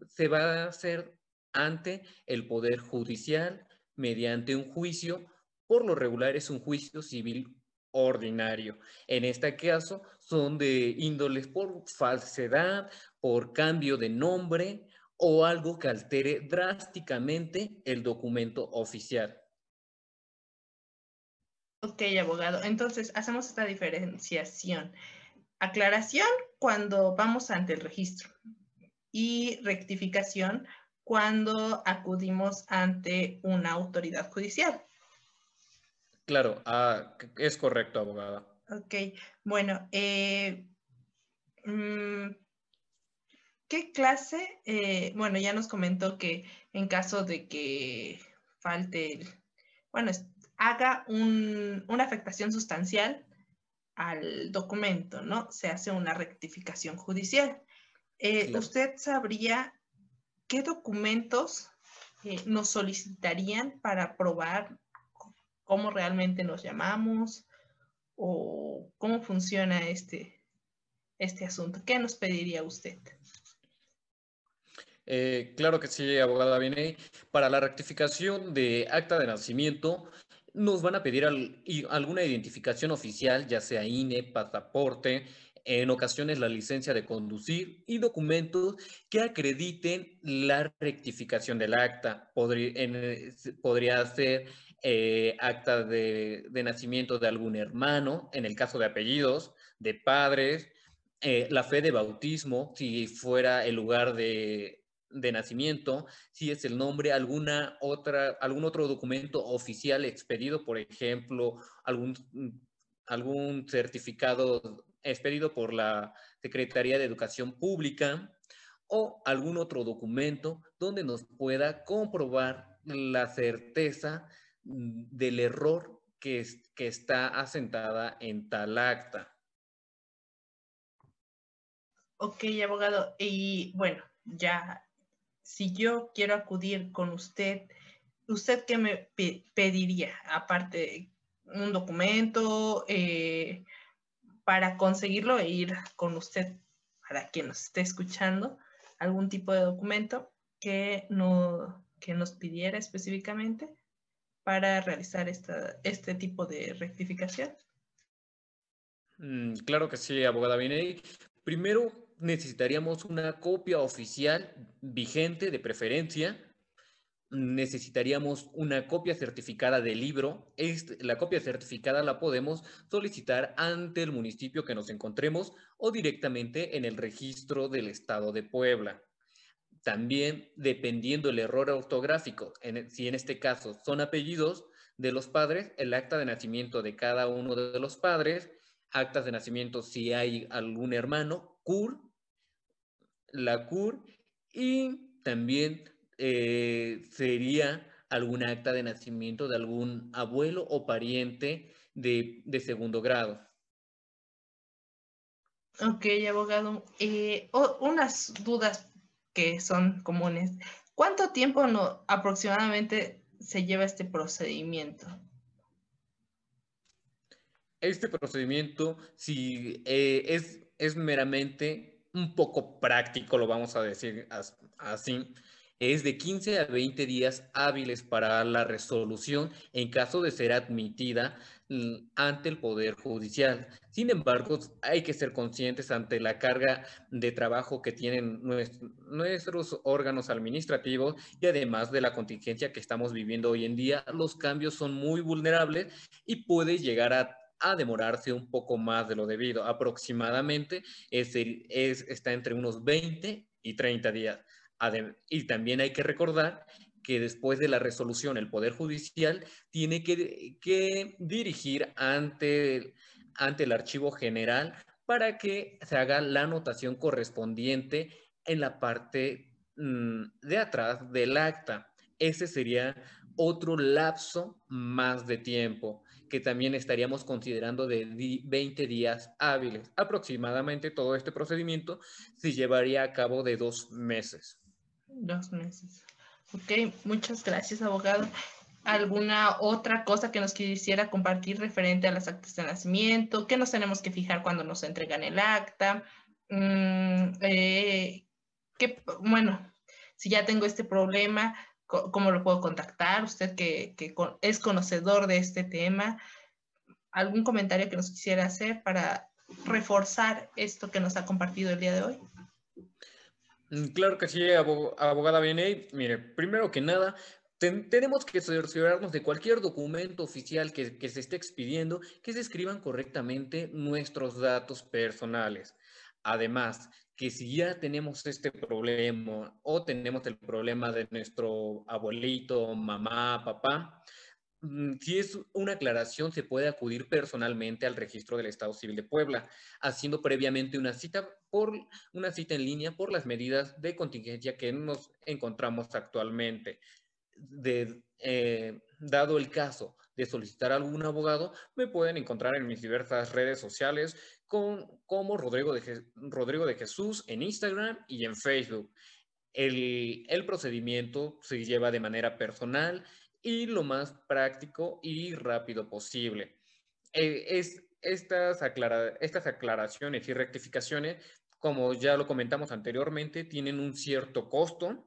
se 0.08 0.28
va 0.28 0.64
a 0.64 0.68
hacer 0.68 1.16
ante 1.52 2.02
el 2.26 2.46
Poder 2.46 2.78
Judicial 2.78 3.66
mediante 3.96 4.56
un 4.56 4.70
juicio. 4.72 5.26
Por 5.66 5.86
lo 5.86 5.94
regular 5.94 6.36
es 6.36 6.50
un 6.50 6.58
juicio 6.58 7.02
civil 7.02 7.61
ordinario. 7.92 8.78
En 9.06 9.24
este 9.24 9.56
caso, 9.56 10.02
son 10.18 10.58
de 10.58 10.94
índoles 10.98 11.46
por 11.46 11.84
falsedad, 11.88 12.90
por 13.20 13.52
cambio 13.52 13.96
de 13.96 14.08
nombre 14.08 14.86
o 15.16 15.44
algo 15.44 15.78
que 15.78 15.88
altere 15.88 16.40
drásticamente 16.40 17.80
el 17.84 18.02
documento 18.02 18.68
oficial. 18.70 19.38
Ok, 21.84 22.02
abogado. 22.20 22.62
Entonces, 22.62 23.12
hacemos 23.14 23.46
esta 23.46 23.64
diferenciación. 23.64 24.92
Aclaración 25.58 26.28
cuando 26.58 27.14
vamos 27.16 27.50
ante 27.50 27.72
el 27.72 27.80
registro 27.80 28.30
y 29.12 29.60
rectificación 29.62 30.66
cuando 31.04 31.82
acudimos 31.86 32.64
ante 32.68 33.40
una 33.42 33.72
autoridad 33.72 34.30
judicial. 34.30 34.84
Claro, 36.24 36.62
ah, 36.64 37.16
es 37.36 37.56
correcto, 37.56 38.00
abogada. 38.00 38.46
Ok, 38.70 38.94
bueno, 39.44 39.88
eh, 39.92 40.64
mm, 41.64 42.28
¿qué 43.68 43.92
clase? 43.92 44.60
Eh, 44.64 45.12
bueno, 45.16 45.38
ya 45.38 45.52
nos 45.52 45.68
comentó 45.68 46.16
que 46.16 46.44
en 46.72 46.86
caso 46.88 47.24
de 47.24 47.48
que 47.48 48.20
falte, 48.60 49.20
bueno, 49.90 50.12
haga 50.56 51.04
una 51.08 52.04
afectación 52.04 52.52
sustancial 52.52 53.26
al 53.96 54.52
documento, 54.52 55.22
¿no? 55.22 55.50
Se 55.50 55.68
hace 55.68 55.90
una 55.90 56.14
rectificación 56.14 56.96
judicial. 56.96 57.60
Eh, 58.18 58.56
¿Usted 58.56 58.92
sabría 58.96 59.74
qué 60.46 60.62
documentos 60.62 61.68
nos 62.46 62.70
solicitarían 62.70 63.80
para 63.80 64.16
probar 64.16 64.78
cómo 65.64 65.90
realmente 65.90 66.44
nos 66.44 66.62
llamamos 66.62 67.46
o 68.16 68.90
cómo 68.98 69.22
funciona 69.22 69.88
este, 69.88 70.42
este 71.18 71.44
asunto. 71.44 71.80
¿Qué 71.84 71.98
nos 71.98 72.14
pediría 72.14 72.62
usted? 72.62 72.98
Eh, 75.06 75.54
claro 75.56 75.80
que 75.80 75.88
sí, 75.88 76.18
abogada 76.18 76.58
Viney. 76.58 76.96
Para 77.30 77.50
la 77.50 77.60
rectificación 77.60 78.54
de 78.54 78.88
acta 78.90 79.18
de 79.18 79.26
nacimiento, 79.26 80.10
nos 80.54 80.82
van 80.82 80.94
a 80.94 81.02
pedir 81.02 81.24
alguna 81.24 82.22
identificación 82.22 82.90
oficial, 82.90 83.46
ya 83.46 83.60
sea 83.60 83.84
INE, 83.84 84.22
pasaporte, 84.22 85.26
en 85.64 85.90
ocasiones 85.90 86.38
la 86.38 86.48
licencia 86.48 86.92
de 86.92 87.04
conducir 87.04 87.84
y 87.86 87.98
documentos 87.98 88.76
que 89.08 89.20
acrediten 89.20 90.18
la 90.22 90.72
rectificación 90.80 91.58
del 91.58 91.74
acta. 91.74 92.30
Podría, 92.34 92.72
podría 93.60 94.04
ser 94.06 94.46
eh, 94.84 95.36
acta 95.38 95.84
de, 95.84 96.48
nacimiento 96.64 97.20
de 97.20 97.28
algún 97.28 97.54
hermano, 97.54 98.28
en 98.32 98.44
el 98.44 98.56
caso 98.56 98.80
de 98.80 98.86
apellidos, 98.86 99.54
de 99.78 99.94
padres, 99.94 100.68
eh, 101.20 101.46
la 101.50 101.62
fe 101.62 101.82
de 101.82 101.92
bautismo, 101.92 102.72
si 102.74 103.06
fuera 103.06 103.64
el 103.64 103.76
lugar 103.76 104.14
de, 104.14 104.82
nacimiento, 105.10 106.06
si 106.32 106.50
es 106.50 106.64
el 106.64 106.76
nombre, 106.76 107.12
alguna 107.12 107.76
otra, 107.80 108.30
algún 108.40 108.64
otro 108.64 108.88
documento 108.88 109.44
oficial 109.44 110.04
expedido, 110.04 110.64
por 110.64 110.78
ejemplo, 110.78 111.58
algún, 111.84 113.68
certificado 113.68 114.84
expedido 115.04 115.54
por 115.54 115.72
la 115.72 116.12
Secretaría 116.40 116.98
de 116.98 117.04
Educación 117.04 117.52
Pública 117.52 118.32
o 118.88 119.22
algún 119.24 119.58
otro 119.58 119.84
documento 119.84 120.60
donde 120.80 121.04
nos 121.04 121.24
pueda 121.24 121.84
comprobar 121.84 122.78
la 122.84 123.28
certeza 123.28 124.26
del 124.64 125.40
error 125.40 126.02
que, 126.18 126.46
que 126.74 126.86
está 126.86 127.28
asentada 127.28 128.16
en 128.20 128.48
tal 128.48 128.78
acta. 128.78 129.36
Ok, 132.16 132.44
abogado. 132.64 133.16
Y 133.18 133.72
bueno, 133.74 134.04
ya, 134.24 134.88
si 135.42 135.72
yo 135.72 136.12
quiero 136.14 136.34
acudir 136.34 136.92
con 136.92 137.10
usted, 137.10 137.68
¿usted 138.28 138.64
qué 138.64 138.78
me 138.78 139.10
pediría? 139.54 140.14
Aparte, 140.26 141.10
un 141.44 141.72
documento 141.72 142.84
eh, 142.86 143.64
para 144.44 144.76
conseguirlo 144.76 145.38
e 145.38 145.48
ir 145.48 145.74
con 145.96 146.16
usted, 146.16 146.56
para 147.08 147.28
quien 147.30 147.48
nos 147.48 147.62
esté 147.62 147.80
escuchando, 147.80 148.58
algún 148.98 149.28
tipo 149.28 149.52
de 149.52 149.60
documento 149.60 150.32
que, 150.60 151.06
no, 151.10 151.84
que 151.98 152.14
nos 152.14 152.32
pidiera 152.32 152.78
específicamente 152.78 153.76
para 154.44 154.80
realizar 154.80 155.28
esta, 155.28 155.78
este 155.84 156.14
tipo 156.14 156.46
de 156.46 156.74
rectificación? 156.74 157.50
Mm, 159.18 159.54
claro 159.64 159.88
que 159.88 159.96
sí, 159.96 160.24
abogada 160.24 160.56
Biney. 160.56 161.00
Primero 161.44 161.92
necesitaríamos 162.18 163.04
una 163.04 163.40
copia 163.40 163.80
oficial 163.80 164.54
vigente 164.80 165.50
de 165.50 165.58
preferencia. 165.58 166.40
Necesitaríamos 167.30 168.50
una 168.52 168.86
copia 168.86 169.14
certificada 169.14 169.80
del 169.80 170.00
libro. 170.00 170.52
la 171.00 171.18
copia 171.18 171.40
certificada 171.40 172.02
la 172.02 172.18
podemos 172.18 172.62
solicitar 172.90 173.54
ante 173.56 174.02
el 174.02 174.12
municipio 174.12 174.64
que 174.64 174.74
nos 174.74 174.90
encontremos 174.90 175.52
o 175.78 175.90
directamente 175.90 176.76
en 176.76 176.84
el 176.84 176.96
registro 176.96 177.68
del 177.68 177.88
Estado 177.88 178.32
de 178.32 178.42
Puebla. 178.42 179.02
También, 179.82 180.52
dependiendo 180.56 181.30
el 181.30 181.38
error 181.40 181.70
ortográfico, 181.70 182.52
en, 182.60 182.90
si 182.90 183.08
en 183.08 183.14
este 183.14 183.38
caso 183.38 183.74
son 183.84 184.00
apellidos 184.00 184.64
de 184.96 185.10
los 185.10 185.26
padres, 185.26 185.72
el 185.76 185.92
acta 185.94 186.18
de 186.18 186.24
nacimiento 186.24 186.82
de 186.82 186.94
cada 186.94 187.26
uno 187.26 187.56
de 187.56 187.80
los 187.80 187.96
padres, 187.96 188.50
actas 188.92 189.24
de 189.24 189.32
nacimiento 189.32 189.82
si 189.82 190.12
hay 190.12 190.46
algún 190.50 190.92
hermano, 190.92 191.58
CUR, 191.64 192.00
la 193.32 193.66
CUR, 193.66 194.04
y 194.52 195.20
también 195.22 195.90
eh, 196.18 197.02
sería 197.10 197.88
algún 198.08 198.44
acta 198.44 198.72
de 198.72 198.82
nacimiento 198.82 199.48
de 199.48 199.56
algún 199.56 200.10
abuelo 200.12 200.64
o 200.68 200.86
pariente 200.86 201.74
de, 201.94 202.44
segundo 202.64 203.00
grado. 203.00 203.40
Ok, 205.80 206.06
abogado. 206.28 206.84
Eh, 206.98 207.50
unas 207.80 208.34
dudas 208.44 208.91
que 209.32 209.60
son 209.60 210.02
comunes. 210.02 210.52
¿Cuánto 210.94 211.30
tiempo 211.30 211.62
aproximadamente 212.06 213.22
se 213.40 213.64
lleva 213.64 213.84
este 213.84 214.04
procedimiento? 214.04 215.06
Este 217.80 218.08
procedimiento, 218.08 218.96
si 219.16 219.82
eh, 219.84 220.24
es, 220.28 220.60
es 220.78 220.96
meramente 220.96 222.04
un 222.12 222.34
poco 222.34 222.78
práctico, 222.78 223.38
lo 223.38 223.46
vamos 223.46 223.74
a 223.74 223.82
decir 223.82 224.28
así, 224.78 225.34
es 225.80 226.04
de 226.04 226.16
15 226.16 226.60
a 226.60 226.64
20 226.66 227.06
días 227.06 227.44
hábiles 227.54 228.04
para 228.04 228.44
la 228.44 228.62
resolución 228.64 229.50
en 229.72 229.90
caso 229.90 230.22
de 230.22 230.30
ser 230.30 230.52
admitida 230.52 231.36
ante 232.16 232.48
el 232.48 232.58
Poder 232.58 232.94
Judicial. 232.94 233.68
Sin 233.90 234.10
embargo, 234.10 234.58
hay 234.82 235.02
que 235.02 235.12
ser 235.12 235.32
conscientes 235.32 235.90
ante 235.90 236.20
la 236.20 236.38
carga 236.38 236.84
de 237.10 237.32
trabajo 237.32 237.82
que 237.82 237.92
tienen 237.92 238.40
nuestros 238.42 239.80
órganos 239.84 240.30
administrativos 240.30 241.14
y 241.40 241.46
además 241.46 241.90
de 241.92 242.00
la 242.00 242.12
contingencia 242.12 242.72
que 242.72 242.80
estamos 242.80 243.12
viviendo 243.12 243.50
hoy 243.50 243.64
en 243.64 243.76
día, 243.76 244.04
los 244.12 244.36
cambios 244.36 244.74
son 244.74 244.94
muy 244.94 245.20
vulnerables 245.20 246.10
y 246.24 246.44
puede 246.44 246.78
llegar 246.78 247.12
a 247.12 247.76
demorarse 247.76 248.32
un 248.32 248.50
poco 248.50 248.76
más 248.76 249.08
de 249.08 249.16
lo 249.16 249.26
debido. 249.26 249.64
Aproximadamente 249.64 250.82
es, 251.10 251.34
es, 251.36 252.02
está 252.08 252.32
entre 252.32 252.54
unos 252.54 252.82
20 252.82 253.46
y 253.62 253.76
30 253.76 254.12
días 254.12 254.40
y 255.28 255.46
también 255.46 255.80
hay 255.80 255.92
que 255.92 256.02
recordar 256.02 256.66
que 257.02 257.20
después 257.20 257.58
de 257.58 257.68
la 257.68 257.78
resolución 257.78 258.36
el 258.36 258.50
Poder 258.50 258.72
Judicial 258.72 259.44
tiene 259.70 260.02
que, 260.02 261.16
dirigir 261.18 261.92
ante, 261.96 262.94
ante 263.34 263.64
el 263.64 263.72
Archivo 263.72 264.10
General 264.10 264.74
para 265.06 265.38
que 265.38 265.78
se 265.82 265.96
haga 265.96 266.20
la 266.20 266.42
anotación 266.42 266.94
correspondiente 266.96 268.10
en 268.44 268.60
la 268.60 268.78
parte 268.78 269.52
mm, 269.76 270.22
de 270.42 270.58
atrás 270.58 271.10
del 271.12 271.36
acta. 271.36 271.92
Ese 272.18 272.46
sería 272.46 272.96
otro 273.36 273.76
lapso 273.76 274.62
más 274.68 275.26
de 275.26 275.38
tiempo 275.38 276.04
que 276.32 276.40
también 276.40 276.74
estaríamos 276.74 277.24
considerando 277.24 277.86
de 277.86 278.06
20 278.46 278.86
días 278.86 279.34
hábiles. 279.38 279.92
Aproximadamente 279.96 280.90
todo 280.90 281.14
este 281.14 281.30
procedimiento 281.30 282.00
se 282.38 282.52
llevaría 282.52 283.02
a 283.02 283.12
cabo 283.12 283.42
de 283.42 283.58
dos 283.58 283.90
meses. 283.90 284.58
Dos 285.08 285.52
meses. 285.52 286.02
Ok, 286.54 286.94
muchas 287.04 287.42
gracias, 287.44 287.80
abogado. 287.80 288.28
¿Alguna 288.84 289.56
otra 289.60 290.04
cosa 290.04 290.30
que 290.30 290.40
nos 290.40 290.52
quisiera 290.52 291.08
compartir 291.08 291.58
referente 291.58 292.08
a 292.08 292.12
las 292.12 292.28
actas 292.28 292.54
de 292.56 292.64
nacimiento? 292.64 293.46
¿Qué 293.46 293.56
nos 293.56 293.70
tenemos 293.70 294.02
que 294.02 294.10
fijar 294.10 294.42
cuando 294.42 294.62
nos 294.62 294.82
entregan 294.82 295.22
el 295.22 295.38
acta? 295.38 296.04
Mm, 296.50 297.32
eh, 297.40 298.26
bueno, 299.20 299.72
si 300.16 300.28
ya 300.28 300.44
tengo 300.44 300.66
este 300.66 300.84
problema, 300.84 301.56
¿cómo 301.86 302.30
lo 302.30 302.42
puedo 302.42 302.60
contactar? 302.60 303.24
Usted 303.24 303.54
que, 303.54 303.94
que 303.96 304.14
es 304.42 304.58
conocedor 304.58 305.26
de 305.28 305.38
este 305.38 305.64
tema, 305.64 306.20
algún 307.12 307.44
comentario 307.44 307.88
que 307.88 307.96
nos 307.96 308.10
quisiera 308.10 308.44
hacer 308.44 308.82
para 308.82 309.30
reforzar 309.64 310.50
esto 310.56 310.90
que 310.90 311.00
nos 311.00 311.16
ha 311.16 311.24
compartido 311.24 311.70
el 311.70 311.80
día 311.80 311.94
de 311.94 312.02
hoy. 312.02 312.18
Mm, 313.72 313.86
claro 313.94 314.18
que 314.18 314.28
sí, 314.28 314.52
abogada 314.52 315.40
Bieney. 315.40 315.88
Mire, 315.92 316.18
primero 316.18 316.70
que 316.70 316.82
nada, 316.82 317.16
tenemos 317.58 318.26
que 318.26 318.42
cerciorarnos 318.42 319.12
de 319.12 319.22
cualquier 319.22 319.62
documento 319.62 320.22
oficial 320.22 320.72
que, 320.74 320.98
que, 320.98 321.08
se 321.08 321.20
esté 321.20 321.36
expidiendo, 321.36 322.00
que 322.22 322.34
se 322.34 322.40
escriban 322.40 322.80
correctamente 322.80 323.70
nuestros 323.72 324.38
datos 324.38 324.82
personales. 324.82 325.74
Además, 326.22 326.90
que 327.16 327.30
si 327.30 327.56
ya 327.56 327.80
tenemos 327.80 328.26
este 328.26 328.52
problema 328.52 329.58
o 329.62 329.84
tenemos 329.84 330.26
el 330.26 330.36
problema 330.36 330.92
de 330.92 331.08
nuestro 331.10 331.84
abuelito, 331.88 332.74
mamá, 332.74 333.42
papá, 333.42 334.04
si 335.00 335.18
es 335.18 335.38
una 335.52 335.72
aclaración, 335.72 336.32
se 336.32 336.44
puede 336.44 336.68
acudir 336.68 337.08
personalmente 337.08 337.86
al 337.86 337.96
registro 337.96 338.36
del 338.36 338.46
Estado 338.46 338.72
Civil 338.72 338.96
de 338.96 339.02
Puebla, 339.02 339.48
haciendo 339.80 340.22
previamente 340.22 340.78
una 340.78 340.92
cita 340.92 341.28
por 341.50 341.72
una 342.12 342.32
cita 342.32 342.54
en 342.54 342.64
línea 342.64 342.92
por 342.92 343.10
las 343.10 343.26
medidas 343.26 343.80
de 343.80 343.96
contingencia 343.96 344.56
que 344.56 344.72
nos 344.72 345.10
encontramos 345.26 345.94
actualmente 345.94 346.78
eh, 348.18 348.80
dado 348.98 349.36
el 349.36 349.50
caso 349.50 349.96
de 350.14 350.26
solicitar 350.26 350.70
algún 350.70 351.04
abogado, 351.04 351.52
me 351.74 351.88
pueden 351.88 352.16
encontrar 352.16 352.54
en 352.54 352.66
mis 352.66 352.82
diversas 352.82 353.32
redes 353.32 353.58
sociales 353.58 354.16
con, 354.46 354.86
como 355.06 355.36
Rodrigo 355.36 355.72
de, 355.72 356.04
Rodrigo 356.14 356.66
de 356.66 356.74
Jesús 356.74 357.24
en 357.26 357.42
Instagram 357.42 357.98
y 358.06 358.24
en 358.24 358.36
Facebook. 358.36 358.92
El 359.54 360.46
procedimiento 360.46 361.38
se 361.42 361.64
lleva 361.64 361.90
de 361.90 362.00
manera 362.00 362.38
personal 362.38 363.04
y 363.42 363.66
lo 363.66 363.82
más 363.82 364.12
práctico 364.28 365.00
y 365.02 365.34
rápido 365.34 365.88
posible. 365.88 366.58
Eh, 367.12 367.44
es, 367.58 367.82
estas, 368.00 368.62
aclara, 368.62 369.16
estas 369.20 369.46
aclaraciones 369.46 370.28
y 370.28 370.32
rectificaciones, 370.32 371.22
como 371.58 371.92
ya 371.94 372.16
lo 372.16 372.26
comentamos 372.26 372.72
anteriormente, 372.72 373.44
tienen 373.44 373.78
un 373.78 373.94
cierto 373.94 374.48
costo, 374.48 375.04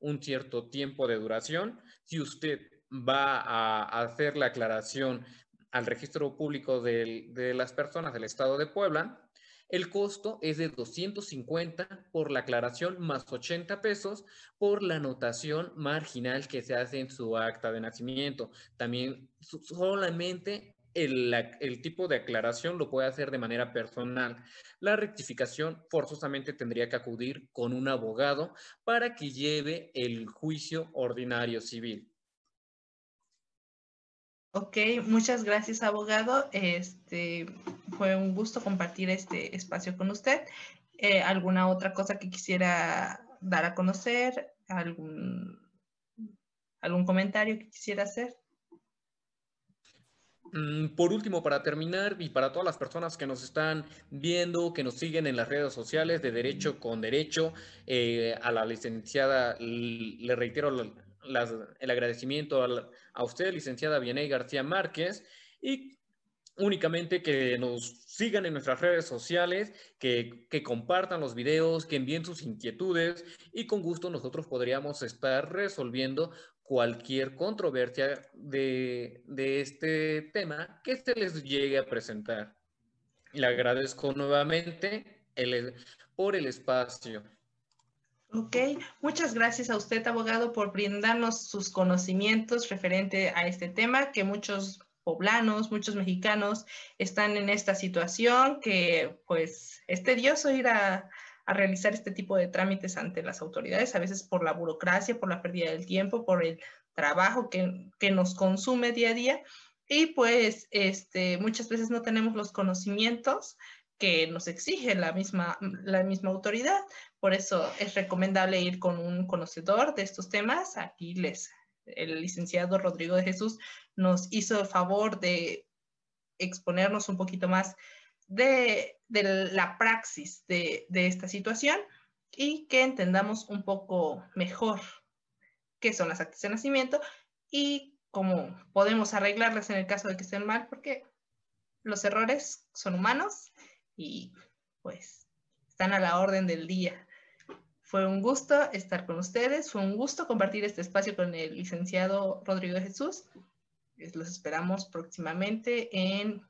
un 0.00 0.22
cierto 0.22 0.70
tiempo 0.70 1.06
de 1.08 1.16
duración. 1.16 1.80
Si 2.04 2.20
usted 2.20 2.60
va 2.90 3.40
a 3.40 4.02
hacer 4.02 4.36
la 4.36 4.46
aclaración 4.46 5.24
al 5.70 5.86
registro 5.86 6.36
público 6.36 6.80
de, 6.80 7.26
de 7.30 7.52
las 7.52 7.72
personas 7.72 8.12
del 8.12 8.24
estado 8.24 8.56
de 8.56 8.66
Puebla, 8.66 9.27
el 9.68 9.90
costo 9.90 10.38
es 10.40 10.56
de 10.56 10.68
250 10.68 12.06
por 12.10 12.30
la 12.30 12.40
aclaración 12.40 12.98
más 12.98 13.24
80 13.30 13.80
pesos 13.82 14.24
por 14.56 14.82
la 14.82 14.96
anotación 14.96 15.72
marginal 15.76 16.48
que 16.48 16.62
se 16.62 16.74
hace 16.74 17.00
en 17.00 17.10
su 17.10 17.36
acta 17.36 17.70
de 17.70 17.80
nacimiento. 17.80 18.50
También 18.76 19.28
solamente 19.40 20.74
el, 20.94 21.80
tipo 21.82 22.08
de 22.08 22.16
aclaración 22.16 22.78
lo 22.78 22.90
puede 22.90 23.08
hacer 23.08 23.30
de 23.30 23.38
manera 23.38 23.72
personal. 23.72 24.42
La 24.80 24.96
rectificación 24.96 25.82
forzosamente 25.90 26.52
tendría 26.52 26.88
que 26.88 26.96
acudir 26.96 27.48
con 27.52 27.72
un 27.72 27.88
abogado 27.88 28.54
para 28.84 29.14
que 29.14 29.30
lleve 29.30 29.90
el 29.94 30.26
juicio 30.26 30.90
ordinario 30.94 31.60
civil. 31.60 32.10
Ok, 34.60 34.76
muchas 35.06 35.44
gracias, 35.44 35.84
abogado. 35.84 36.48
Este 36.50 37.46
fue 37.96 38.16
un 38.16 38.34
gusto 38.34 38.60
compartir 38.60 39.08
este 39.08 39.54
espacio 39.54 39.96
con 39.96 40.10
usted. 40.10 40.40
Eh, 40.98 41.22
¿Alguna 41.22 41.68
otra 41.68 41.92
cosa 41.92 42.18
que 42.18 42.28
quisiera 42.28 43.24
dar 43.40 43.64
a 43.64 43.76
conocer? 43.76 44.56
¿Algún, 44.66 45.60
algún 46.80 47.06
comentario 47.06 47.56
que 47.56 47.70
quisiera 47.70 48.02
hacer? 48.02 48.36
Mm, 50.52 50.96
por 50.96 51.12
último, 51.12 51.40
para 51.40 51.62
terminar, 51.62 52.16
y 52.18 52.30
para 52.30 52.50
todas 52.50 52.66
las 52.66 52.78
personas 52.78 53.16
que 53.16 53.28
nos 53.28 53.44
están 53.44 53.84
viendo, 54.10 54.72
que 54.72 54.82
nos 54.82 54.94
siguen 54.94 55.28
en 55.28 55.36
las 55.36 55.48
redes 55.48 55.72
sociales 55.72 56.20
de 56.20 56.32
Derecho 56.32 56.80
con 56.80 57.00
Derecho, 57.00 57.52
eh, 57.86 58.36
a 58.42 58.50
la 58.50 58.64
licenciada, 58.64 59.56
le 59.60 60.34
reitero 60.34 60.72
el 61.28 61.90
agradecimiento 61.90 62.62
a, 63.14 63.24
usted, 63.24 63.52
licenciada 63.52 63.98
Vianey 63.98 64.28
García 64.28 64.62
Márquez, 64.62 65.24
y 65.60 65.98
únicamente 66.56 67.22
que 67.22 67.56
nos 67.58 68.02
sigan 68.06 68.46
en 68.46 68.54
nuestras 68.54 68.80
redes 68.80 69.04
sociales, 69.04 69.72
que, 69.98 70.46
que, 70.50 70.62
compartan 70.62 71.20
los 71.20 71.34
videos, 71.34 71.86
que 71.86 71.96
envíen 71.96 72.24
sus 72.24 72.42
inquietudes 72.42 73.24
y 73.52 73.66
con 73.66 73.82
gusto 73.82 74.10
nosotros 74.10 74.46
podríamos 74.46 75.02
estar 75.02 75.52
resolviendo 75.52 76.32
cualquier 76.68 77.34
controversia 77.34 78.20
de, 78.34 79.22
este 79.60 80.20
tema 80.34 80.80
que 80.84 80.98
se 80.98 81.14
les 81.14 81.42
llegue 81.42 81.78
a 81.78 81.86
presentar. 81.86 82.54
Le 83.32 83.46
agradezco 83.46 84.12
nuevamente 84.12 85.24
por 86.14 86.36
el 86.36 86.44
espacio. 86.44 87.22
Ok, 88.30 88.56
muchas 89.00 89.32
gracias 89.32 89.70
a 89.70 89.76
usted, 89.76 90.06
abogado, 90.06 90.52
por 90.52 90.72
brindarnos 90.72 91.48
sus 91.48 91.70
conocimientos 91.70 92.68
referente 92.68 93.30
a 93.30 93.46
este 93.46 93.70
tema, 93.70 94.12
que 94.12 94.22
muchos 94.22 94.80
poblanos, 95.02 95.70
muchos 95.70 95.94
mexicanos 95.94 96.66
están 96.98 97.38
en 97.38 97.48
esta 97.48 97.74
situación, 97.74 98.60
que 98.60 99.18
pues 99.26 99.80
es 99.86 100.02
tedioso 100.02 100.50
ir 100.50 100.68
a, 100.68 101.08
a 101.46 101.54
realizar 101.54 101.94
este 101.94 102.10
tipo 102.10 102.36
de 102.36 102.48
trámites 102.48 102.98
ante 102.98 103.22
las 103.22 103.40
autoridades, 103.40 103.94
a 103.94 103.98
veces 103.98 104.22
por 104.22 104.44
la 104.44 104.52
burocracia, 104.52 105.18
por 105.18 105.30
la 105.30 105.40
pérdida 105.40 105.70
del 105.70 105.86
tiempo, 105.86 106.26
por 106.26 106.44
el 106.44 106.60
trabajo 106.92 107.48
que, 107.48 107.90
que 107.98 108.10
nos 108.10 108.34
consume 108.34 108.92
día 108.92 109.10
a 109.10 109.14
día. 109.14 109.42
Y 109.88 110.08
pues 110.08 110.68
este, 110.70 111.38
muchas 111.38 111.70
veces 111.70 111.88
no 111.88 112.02
tenemos 112.02 112.34
los 112.34 112.52
conocimientos 112.52 113.56
que 113.98 114.26
nos 114.28 114.46
exige 114.46 114.94
la 114.94 115.12
misma, 115.12 115.58
la 115.60 116.02
misma 116.04 116.30
autoridad. 116.30 116.80
Por 117.20 117.34
eso 117.34 117.70
es 117.78 117.94
recomendable 117.94 118.60
ir 118.60 118.78
con 118.78 118.98
un 118.98 119.26
conocedor 119.26 119.94
de 119.94 120.02
estos 120.02 120.28
temas. 120.28 120.76
Aquí 120.76 121.14
les, 121.14 121.50
el 121.84 122.20
licenciado 122.20 122.78
Rodrigo 122.78 123.16
de 123.16 123.24
Jesús 123.24 123.58
nos 123.96 124.28
hizo 124.30 124.60
el 124.60 124.66
favor 124.66 125.20
de 125.20 125.66
exponernos 126.38 127.08
un 127.08 127.16
poquito 127.16 127.48
más 127.48 127.74
de, 128.28 129.00
la 129.08 129.76
praxis 129.78 130.44
de, 130.46 130.86
esta 130.90 131.28
situación 131.28 131.78
y 132.30 132.66
que 132.68 132.82
entendamos 132.82 133.48
un 133.48 133.64
poco 133.64 134.24
mejor 134.34 134.80
qué 135.80 135.92
son 135.92 136.08
las 136.08 136.20
actas 136.20 136.40
de 136.42 136.50
nacimiento 136.50 137.00
y 137.50 137.98
cómo 138.10 138.56
podemos 138.72 139.14
arreglarlas 139.14 139.70
en 139.70 139.78
el 139.78 139.86
caso 139.86 140.08
de 140.08 140.16
que 140.16 140.22
estén 140.22 140.46
mal, 140.46 140.68
porque 140.68 141.04
los 141.82 142.04
errores 142.04 142.68
son 142.72 142.94
humanos 142.94 143.52
y 143.98 144.32
pues 144.80 145.26
están 145.68 145.92
a 145.92 145.98
la 145.98 146.20
orden 146.20 146.46
del 146.46 146.66
día. 146.66 147.06
Fue 147.82 148.06
un 148.06 148.22
gusto 148.22 148.70
estar 148.72 149.04
con 149.04 149.18
ustedes, 149.18 149.70
fue 149.70 149.82
un 149.82 149.96
gusto 149.96 150.26
compartir 150.26 150.64
este 150.64 150.80
espacio 150.80 151.16
con 151.16 151.34
el 151.34 151.56
licenciado 151.56 152.42
Rodrigo 152.44 152.78
Jesús. 152.78 153.24
Los 153.96 154.28
esperamos 154.28 154.86
próximamente 154.86 155.88
en 155.92 156.42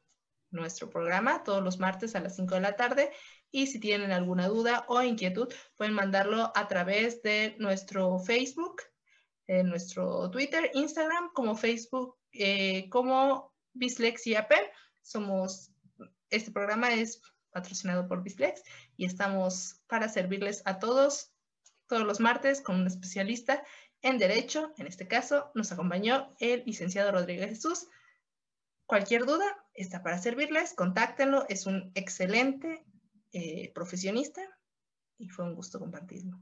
nuestro 0.51 0.91
programa 0.91 1.43
todos 1.43 1.63
los 1.63 1.79
martes 1.79 2.15
a 2.15 2.21
las 2.21 2.37
5 2.37 2.55
de 2.55 2.61
la 2.61 2.77
tarde 2.77 3.11
y 3.51 3.67
si 3.67 3.81
tienen 3.81 4.13
alguna 4.13 4.49
duda 4.49 4.85
o 4.89 5.03
inquietud 5.03 5.53
pueden 5.77 5.95
mandarlo 5.95 6.53
a 6.55 6.69
través 6.69 7.23
de 7.23 7.57
nuestro 7.59 8.19
Facebook, 8.19 8.83
nuestro 9.47 10.31
Twitter, 10.31 10.71
Instagram, 10.75 11.33
como 11.33 11.57
Facebook, 11.57 12.19
eh, 12.33 12.89
como 12.91 13.55
Bislexia 13.73 14.47
P. 14.47 14.57
Somos, 15.03 15.73
este 16.29 16.51
programa 16.51 16.93
es 16.93 17.23
patrocinado 17.51 18.09
por 18.09 18.23
Bislex 18.23 18.63
y 18.97 19.05
estamos 19.05 19.81
para 19.87 20.09
servirles 20.09 20.63
a 20.65 20.79
todos 20.79 21.33
todos 21.89 22.05
los 22.05 22.21
martes 22.21 22.61
con 22.61 22.77
un 22.77 22.87
especialista 22.87 23.65
en 24.03 24.19
Derecho. 24.19 24.73
En 24.77 24.87
este 24.87 25.09
caso 25.09 25.51
nos 25.55 25.73
acompañó 25.73 26.35
el 26.39 26.63
licenciado 26.65 27.11
Rodríguez 27.11 27.49
Jesús. 27.49 27.89
Cualquier 28.87 29.27
duda, 29.27 29.45
está 29.75 30.03
para 30.03 30.19
servirles, 30.19 30.75
contáctenlo, 30.75 31.45
es 31.49 31.67
un 31.67 31.91
excelente 31.95 32.85
eh, 33.33 33.73
profesionista 33.75 34.43
y 35.19 35.29
fue 35.29 35.45
un 35.45 35.55
gusto 35.55 35.79
compartirlo. 35.79 36.41